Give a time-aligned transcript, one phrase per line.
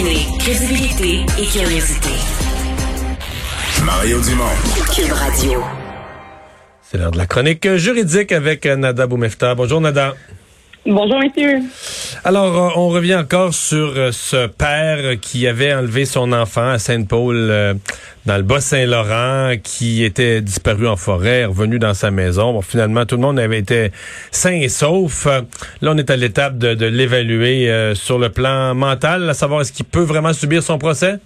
[0.00, 2.08] Combiner crédibilité et curiosité.
[3.84, 4.44] Mario Dumont.
[4.94, 5.62] Cube Radio.
[6.80, 9.54] C'est l'heure de la chronique juridique avec Nada Boumefta.
[9.54, 10.14] Bonjour Nada.
[10.86, 11.60] Bonjour, messieurs.
[12.24, 16.78] Alors, euh, on revient encore sur euh, ce père qui avait enlevé son enfant à
[16.78, 17.74] Sainte-Paul euh,
[18.24, 22.54] dans le Bas-Saint-Laurent, qui était disparu en forêt, revenu dans sa maison.
[22.54, 23.92] Bon, finalement, tout le monde avait été
[24.30, 25.26] sain et sauf.
[25.26, 25.42] Là,
[25.82, 29.86] on est à l'étape de, de l'évaluer sur le plan mental, à savoir est-ce qu'il
[29.86, 31.18] peut vraiment subir son procès?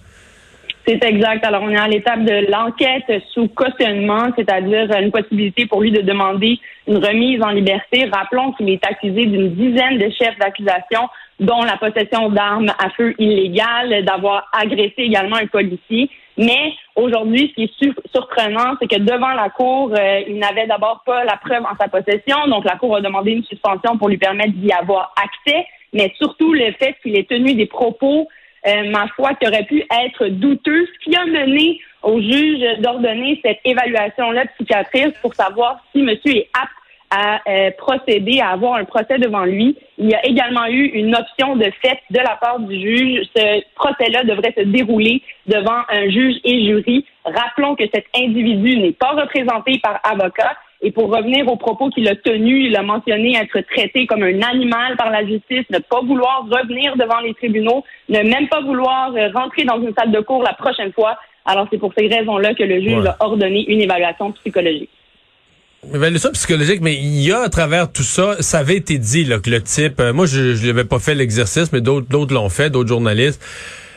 [0.87, 1.43] C'est exact.
[1.43, 6.01] Alors, on est à l'étape de l'enquête sous cautionnement, c'est-à-dire une possibilité pour lui de
[6.01, 8.07] demander une remise en liberté.
[8.11, 13.15] Rappelons qu'il est accusé d'une dizaine de chefs d'accusation, dont la possession d'armes à feu
[13.17, 16.11] illégales, d'avoir agressé également un policier.
[16.37, 21.01] Mais aujourd'hui, ce qui est surprenant, c'est que devant la Cour, euh, il n'avait d'abord
[21.03, 22.45] pas la preuve en sa possession.
[22.47, 25.65] Donc, la Cour a demandé une suspension pour lui permettre d'y avoir accès.
[25.93, 28.27] Mais surtout, le fait qu'il ait tenu des propos
[28.67, 33.39] euh, ma foi, qui aurait pu être douteux, ce qui a mené au juge d'ordonner
[33.43, 36.71] cette évaluation-là psychiatrique pour savoir si monsieur est apte
[37.11, 39.77] à euh, procéder, à avoir un procès devant lui.
[39.97, 43.27] Il y a également eu une option de fait de la part du juge.
[43.35, 47.05] Ce procès-là devrait se dérouler devant un juge et jury.
[47.23, 52.07] Rappelons que cet individu n'est pas représenté par avocat et pour revenir aux propos qu'il
[52.07, 56.01] a tenus, il a mentionné être traité comme un animal par la justice, ne pas
[56.01, 60.19] vouloir revenir devant les tribunaux, ne même pas vouloir euh, rentrer dans une salle de
[60.19, 61.17] cours la prochaine fois.
[61.43, 64.91] Alors c'est pour ces raisons-là que le juge a ordonné une évaluation psychologique.
[65.91, 69.39] Évaluation psychologique, mais il y a à travers tout ça, ça avait été dit là,
[69.39, 72.89] que le type, euh, moi je n'avais pas fait l'exercice, mais d'autres l'ont fait, d'autres
[72.89, 73.41] journalistes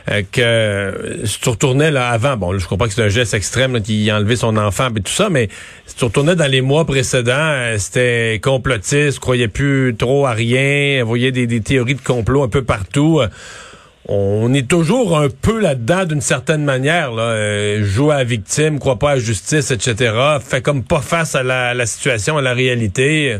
[0.09, 3.81] euh, que si tu retournais là avant, bon, je comprends que c'est un geste extrême
[3.81, 5.49] qui a enlevé son enfant et tout ça, mais
[5.85, 11.03] si tu retournais dans les mois précédents, euh, c'était complotiste, croyait plus trop à rien,
[11.03, 13.19] voyait des, théories de complot un peu partout.
[13.19, 13.27] Euh,
[14.07, 17.11] on est toujours un peu là-dedans d'une certaine manière.
[17.11, 17.79] Là.
[17.83, 20.13] joue à la victime, croit pas à justice, etc.
[20.43, 23.37] Fait comme pas face à la situation, à la réalité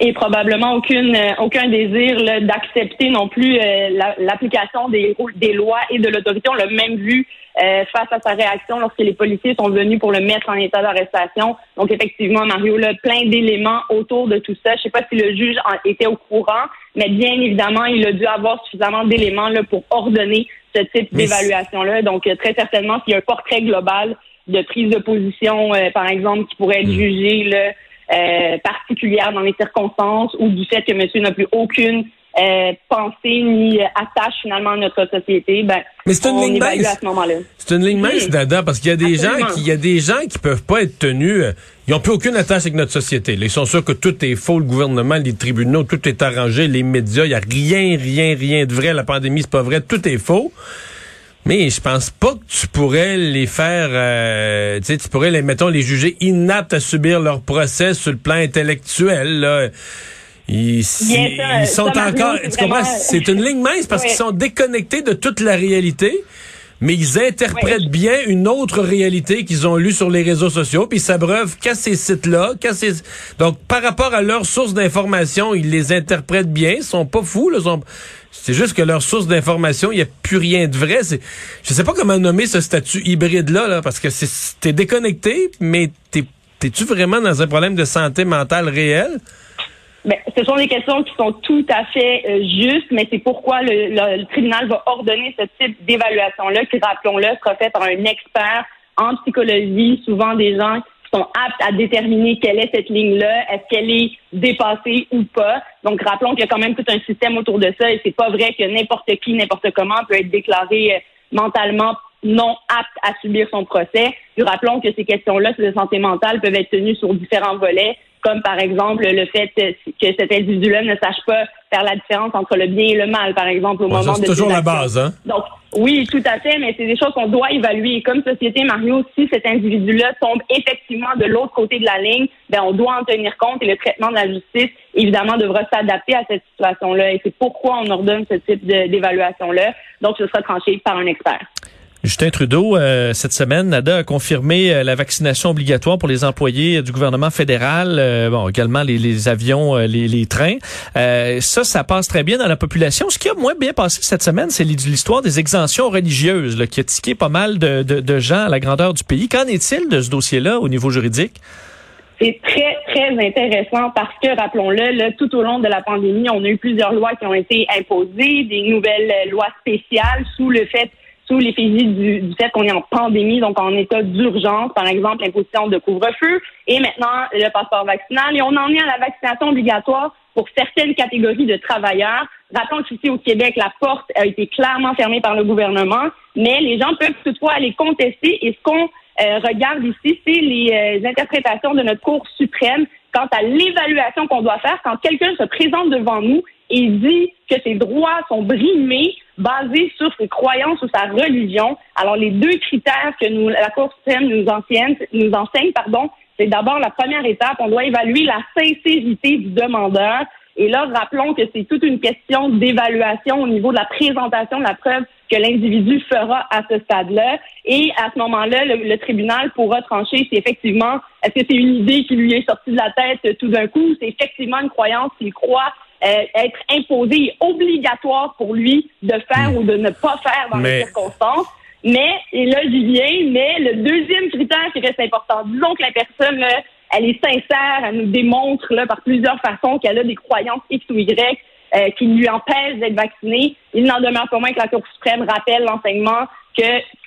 [0.00, 3.88] et probablement aucune euh, aucun désir d'accepter non plus euh,
[4.18, 6.48] l'application des, des lois et de l'autorité.
[6.50, 7.26] On l'a même vu
[7.62, 10.82] euh, face à sa réaction lorsque les policiers sont venus pour le mettre en état
[10.82, 11.56] d'arrestation.
[11.76, 14.76] Donc effectivement, Mario, là, plein d'éléments autour de tout ça.
[14.76, 18.12] Je sais pas si le juge en était au courant, mais bien évidemment, il a
[18.12, 22.02] dû avoir suffisamment d'éléments là pour ordonner ce type d'évaluation-là.
[22.02, 24.16] Donc très certainement, s'il y a un portrait global
[24.46, 26.92] de prise de position, par exemple, qui pourrait être hmm.
[26.92, 27.72] jugé là,
[28.12, 32.04] euh, particulière dans les circonstances ou du fait que monsieur n'a plus aucune
[32.40, 36.94] euh, pensée ni attache finalement à notre société, ben, Mais c'est une ligne évalue à
[36.94, 37.34] ce moment-là.
[37.56, 39.76] C'est une ligne mince, Dada, parce qu'il y a des gens qui, il y a
[39.76, 41.52] des gens qui peuvent pas être tenus, euh,
[41.88, 43.32] ils ont plus aucune attache avec notre société.
[43.32, 46.82] ils sont sûrs que tout est faux, le gouvernement, les tribunaux, tout est arrangé, les
[46.82, 50.06] médias, il y a rien, rien, rien de vrai, la pandémie, c'est pas vrai, tout
[50.06, 50.52] est faux.
[51.48, 55.40] Mais je pense pas que tu pourrais les faire, euh, tu sais, tu pourrais les,
[55.40, 59.40] mettons, les juger inaptes à subir leur procès sur le plan intellectuel.
[59.40, 59.68] Là.
[60.46, 65.40] Ils, sont encore, tu comprends, c'est une ligne mince parce qu'ils sont déconnectés de toute
[65.40, 66.22] la réalité
[66.80, 70.98] mais ils interprètent bien une autre réalité qu'ils ont lue sur les réseaux sociaux, puis
[70.98, 72.92] ils s'abreuvent qu'à ces sites-là, qu'à ces...
[73.38, 77.50] Donc, par rapport à leurs sources d'information, ils les interprètent bien, ils sont pas fous,
[77.50, 77.80] là, sont...
[78.30, 81.00] C'est juste que leur source d'information, il n'y a plus rien de vrai.
[81.62, 85.90] Je sais pas comment nommer ce statut hybride-là, là, parce que c'est, t'es déconnecté, mais
[86.10, 86.24] t'es,
[86.58, 89.18] t'es-tu vraiment dans un problème de santé mentale réel?
[90.04, 93.60] Ben, ce sont des questions qui sont tout à fait euh, justes, mais c'est pourquoi
[93.62, 98.64] le, tribunal va ordonner ce type d'évaluation-là, qui, rappelons-le, sera fait par un expert
[98.96, 100.80] en psychologie, souvent des gens
[101.12, 105.62] sont aptes à déterminer quelle est cette ligne-là, est-ce qu'elle est dépassée ou pas.
[105.84, 108.14] Donc, rappelons qu'il y a quand même tout un système autour de ça, et c'est
[108.14, 110.98] pas vrai que n'importe qui, n'importe comment peut être déclaré euh,
[111.32, 114.14] mentalement non apte à subir son procès.
[114.34, 118.42] Puis rappelons que ces questions-là de santé mentale peuvent être tenues sur différents volets comme
[118.42, 122.66] par exemple le fait que cet individu-là ne sache pas faire la différence entre le
[122.66, 124.18] bien et le mal, par exemple, au moment de...
[124.18, 125.12] C'est toujours la base, hein?
[125.26, 125.44] Donc,
[125.76, 128.02] oui, tout à fait, mais c'est des choses qu'on doit évaluer.
[128.02, 132.62] comme société, Mario, si cet individu-là tombe effectivement de l'autre côté de la ligne, ben
[132.62, 136.22] on doit en tenir compte et le traitement de la justice, évidemment, devra s'adapter à
[136.26, 137.12] cette situation-là.
[137.12, 139.74] Et c'est pourquoi on ordonne ce type d'évaluation-là.
[140.00, 141.46] Donc, ce sera tranché par un expert.
[142.08, 146.80] Justin Trudeau, euh, cette semaine, NADA a confirmé euh, la vaccination obligatoire pour les employés
[146.80, 150.56] du gouvernement fédéral, euh, bon, également les, avions, les, trains.
[150.94, 153.10] ça, ça passe très bien dans la population.
[153.10, 156.84] Ce qui a moins bien passé cette semaine, c'est l'histoire des exemptions religieuses, qui a
[156.84, 159.28] tiqué pas mal de, de, gens à la grandeur du pays.
[159.28, 161.34] Qu'en est-il de ce dossier-là au niveau juridique?
[162.18, 166.48] C'est très, très intéressant parce que, rappelons-le, tout au long de la pandémie, on a
[166.48, 170.90] eu plusieurs lois qui ont été imposées, des nouvelles lois spéciales sous le fait
[171.28, 175.22] sous l'effigie du, du fait qu'on est en pandémie, donc en état d'urgence, par exemple
[175.22, 178.36] l'imposition de couvre-feu, et maintenant le passeport vaccinal.
[178.36, 182.26] Et on en est à la vaccination obligatoire pour certaines catégories de travailleurs.
[182.54, 186.78] Rappelons qu'ici au Québec, la porte a été clairement fermée par le gouvernement, mais les
[186.78, 188.46] gens peuvent toutefois aller contester.
[188.46, 188.84] Et ce qu'on
[189.20, 194.42] euh, regarde ici, c'est les euh, interprétations de notre Cour suprême quant à l'évaluation qu'on
[194.42, 199.14] doit faire quand quelqu'un se présente devant nous et dit que ses droits sont brimés
[199.38, 201.76] basés sur ses croyances ou sa religion.
[201.96, 206.46] Alors, les deux critères que nous, la Cour suprême nous enseigne, nous enseigne, pardon, c'est
[206.46, 210.24] d'abord la première étape, on doit évaluer la sincérité du demandeur.
[210.56, 214.64] Et là, rappelons que c'est toute une question d'évaluation au niveau de la présentation de
[214.64, 217.38] la preuve que l'individu fera à ce stade-là.
[217.64, 222.04] Et à ce moment-là, le, tribunal pourra trancher si effectivement, est-ce que c'est une idée
[222.04, 225.32] qui lui est sortie de la tête tout d'un coup, c'est effectivement une croyance qu'il
[225.32, 225.72] croit
[226.04, 230.58] euh, être imposée et obligatoire pour lui de faire ou de ne pas faire dans
[230.58, 231.46] les circonstances.
[231.84, 235.92] Mais, et là j'y viens, mais le deuxième critère qui reste important, disons que la
[235.92, 236.44] personne,
[236.96, 240.84] elle est sincère, elle nous démontre là, par plusieurs façons qu'elle a des croyances X
[240.90, 241.38] ou Y
[241.76, 245.26] euh, qui lui empêchent d'être vaccinée, il n'en demeure pas moins que la Cour suprême
[245.28, 246.64] rappelle l'enseignement que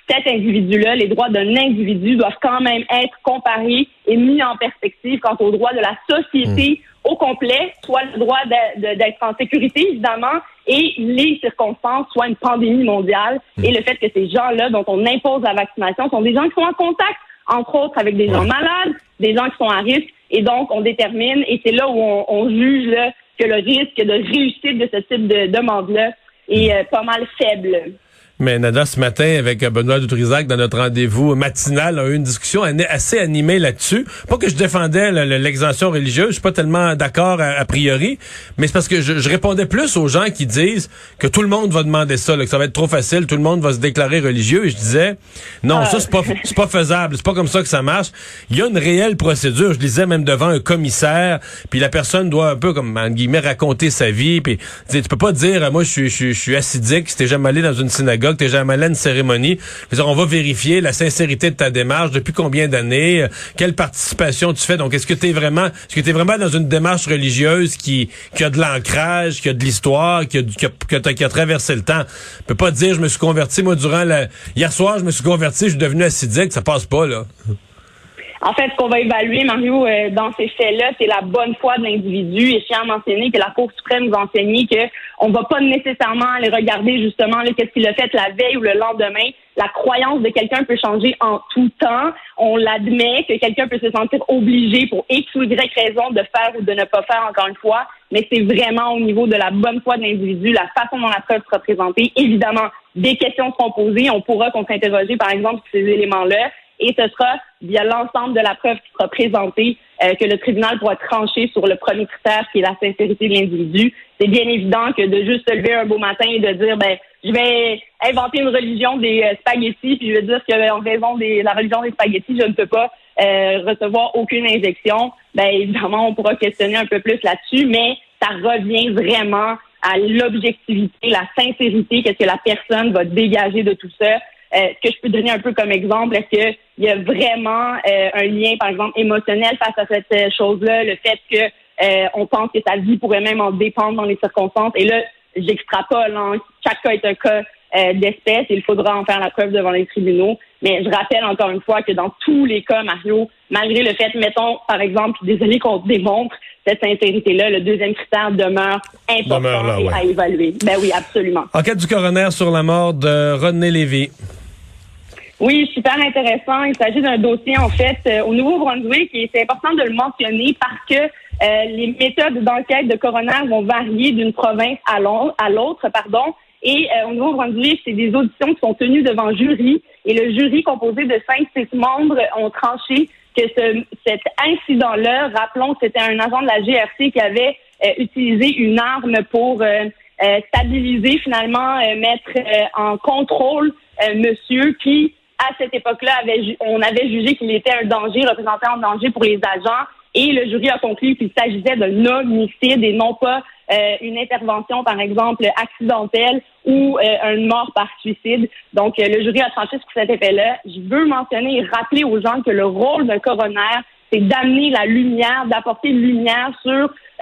[0.08, 5.20] cet individu-là, les droits d'un individu doivent quand même être comparés et mis en perspective
[5.20, 6.91] quant aux droits de la société hmm.
[7.04, 8.38] Au complet, soit le droit
[8.76, 13.64] d'être en sécurité, évidemment, et les circonstances, soit une pandémie mondiale, hmm.
[13.64, 16.54] et le fait que ces gens-là dont on impose la vaccination sont des gens qui
[16.54, 17.18] sont en contact,
[17.48, 20.80] entre autres, avec des gens malades, des gens qui sont à risque, et donc on
[20.80, 22.94] détermine, et c'est là où on, juge
[23.38, 26.12] que le risque de réussite de ce type de demande-là
[26.48, 27.94] est euh, pas mal faible.
[28.42, 32.64] Mais Nada, ce matin, avec Benoît Dutrisac, dans notre rendez-vous matinal, a eu une discussion
[32.88, 34.04] assez animée là-dessus.
[34.26, 38.18] Pas que je défendais l'exemption religieuse, je suis pas tellement d'accord a, priori,
[38.58, 40.90] mais c'est parce que je, répondais plus aux gens qui disent
[41.20, 43.42] que tout le monde va demander ça, que ça va être trop facile, tout le
[43.42, 44.66] monde va se déclarer religieux.
[44.66, 45.16] Et je disais,
[45.62, 46.22] non, ça c'est pas
[46.56, 48.08] pas faisable, c'est pas comme ça que ça marche.
[48.50, 49.72] Il y a une réelle procédure.
[49.72, 51.38] Je disais même devant un commissaire,
[51.70, 54.58] puis la personne doit un peu comme en guillemets raconter sa vie, puis
[54.90, 57.74] tu peux pas dire, moi je suis je suis assidique, si t'es jamais allé dans
[57.74, 59.58] une synagogue que tu jamais allé à une cérémonie.
[59.98, 64.62] on va vérifier la sincérité de ta démarche, depuis combien d'années, euh, quelle participation tu
[64.62, 64.76] fais?
[64.76, 68.44] Donc, est-ce que tu es vraiment, est-ce que vraiment dans une démarche religieuse qui, qui
[68.44, 71.82] a de l'ancrage, qui a de l'histoire, qui a, qui, a, qui, a, traversé le
[71.82, 72.04] temps?
[72.38, 75.10] Tu peux pas dire, je me suis converti, moi, durant la, hier soir, je me
[75.10, 77.24] suis converti, je suis devenu assidique, ça passe pas, là.
[78.44, 81.78] En fait, ce qu'on va évaluer, Mario, euh, dans ces faits-là, c'est la bonne foi
[81.78, 82.48] de l'individu.
[82.48, 85.44] Et je tiens à mentionner que la Cour suprême nous a enseigné qu'on ne va
[85.44, 89.30] pas nécessairement aller regarder justement qu'est-ce qu'il a fait la veille ou le lendemain.
[89.56, 92.10] La croyance de quelqu'un peut changer en tout temps.
[92.36, 96.52] On l'admet que quelqu'un peut se sentir obligé pour X ou Y raison de faire
[96.58, 97.86] ou de ne pas faire encore une fois.
[98.10, 101.20] Mais c'est vraiment au niveau de la bonne foi de l'individu, la façon dont la
[101.20, 102.10] preuve sera présentée.
[102.16, 104.10] Évidemment, des questions seront posées.
[104.10, 106.50] On pourra contre-interroger, par exemple, ces éléments-là
[106.82, 110.78] et ce sera via l'ensemble de la preuve qui sera présentée euh, que le tribunal
[110.78, 113.94] pourra trancher sur le premier critère qui est la sincérité de l'individu.
[114.20, 116.96] C'est bien évident que de juste se lever un beau matin et de dire ben
[117.24, 121.42] je vais inventer une religion des euh, spaghettis puis je vais dire qu'en raison de
[121.42, 125.12] la religion des spaghettis, je ne peux pas euh, recevoir aucune injection.
[125.34, 131.10] Ben évidemment, on pourra questionner un peu plus là-dessus, mais ça revient vraiment à l'objectivité,
[131.10, 134.18] la sincérité, qu'est-ce que la personne va dégager de tout ça.
[134.54, 137.74] Euh, ce que je peux donner un peu comme exemple, est-ce qu'il y a vraiment
[137.74, 141.62] euh, un lien, par exemple, émotionnel face à cette euh, chose-là, le fait que
[142.14, 144.72] on pense que sa vie pourrait même en dépendre dans les circonstances.
[144.76, 145.00] Et là,
[145.34, 146.16] j'extrapole.
[146.16, 146.34] Hein.
[146.64, 147.42] Chaque cas est un cas
[147.94, 150.38] d'espèce et il faudra en faire la preuve devant les tribunaux.
[150.60, 154.14] Mais je rappelle encore une fois que dans tous les cas, Mario, malgré le fait,
[154.14, 160.54] mettons, par exemple, désolé qu'on démontre cette sincérité-là, le deuxième critère demeure important à évaluer.
[160.64, 161.44] Ben oui, absolument.
[161.52, 164.10] Enquête du coroner sur la mort de René Lévy.
[165.42, 166.62] Oui, super intéressant.
[166.62, 170.56] Il s'agit d'un dossier, en fait, euh, au Nouveau-Brunswick et c'est important de le mentionner
[170.60, 176.32] parce que euh, les méthodes d'enquête de coroner vont varier d'une province à l'autre, pardon.
[176.62, 180.62] Et euh, au Nouveau-Brunswick, c'est des auditions qui sont tenues devant jury et le jury
[180.62, 186.20] composé de cinq, six membres ont tranché que ce, cet incident-là, rappelons que c'était un
[186.20, 187.56] agent de la GRC qui avait
[187.98, 189.60] utilisé une arme pour
[190.54, 192.30] stabiliser, finalement, mettre
[192.76, 193.72] en contrôle
[194.14, 195.14] monsieur qui
[195.48, 196.22] à cette époque-là,
[196.60, 200.48] on avait jugé qu'il était un danger, représenté un danger pour les agents, et le
[200.48, 205.46] jury a conclu qu'il s'agissait d'un homicide et non pas euh, une intervention, par exemple,
[205.56, 208.48] accidentelle ou euh, une mort par suicide.
[208.74, 210.58] Donc, euh, le jury a tranché sur cet effet-là.
[210.66, 213.80] Je veux mentionner et rappeler aux gens que le rôle d'un coroner,
[214.12, 216.70] c'est d'amener la lumière, d'apporter lumière sur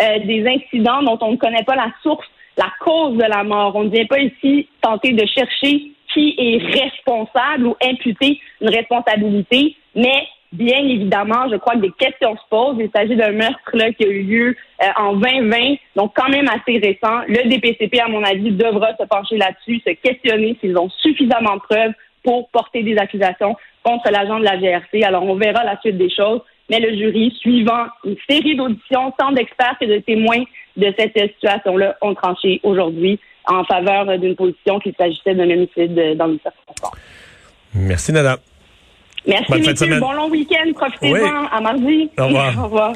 [0.03, 3.77] euh, des incidents dont on ne connaît pas la source, la cause de la mort.
[3.77, 9.77] On ne vient pas ici tenter de chercher qui est responsable ou imputer une responsabilité,
[9.95, 12.77] mais bien évidemment, je crois que des questions se posent.
[12.79, 16.49] Il s'agit d'un meurtre là, qui a eu lieu euh, en 2020, donc quand même
[16.49, 17.21] assez récent.
[17.29, 21.61] Le DPCP, à mon avis, devra se pencher là-dessus, se questionner s'ils ont suffisamment de
[21.61, 21.93] preuves
[22.25, 25.03] pour porter des accusations contre l'agent de la GRC.
[25.05, 26.41] Alors, on verra la suite des choses.
[26.69, 30.45] Mais le jury, suivant une série d'auditions, tant d'experts que de témoins
[30.77, 36.27] de cette situation-là, ont tranché aujourd'hui en faveur d'une position qu'il s'agissait d'un homicide dans
[36.27, 36.93] le circonstance.
[37.75, 38.39] Merci, Nada.
[39.27, 40.73] Merci, Bonne Bon long week-end.
[40.75, 42.11] Profitez-en à mardi.
[42.19, 42.59] Au revoir.
[42.59, 42.93] Au revoir.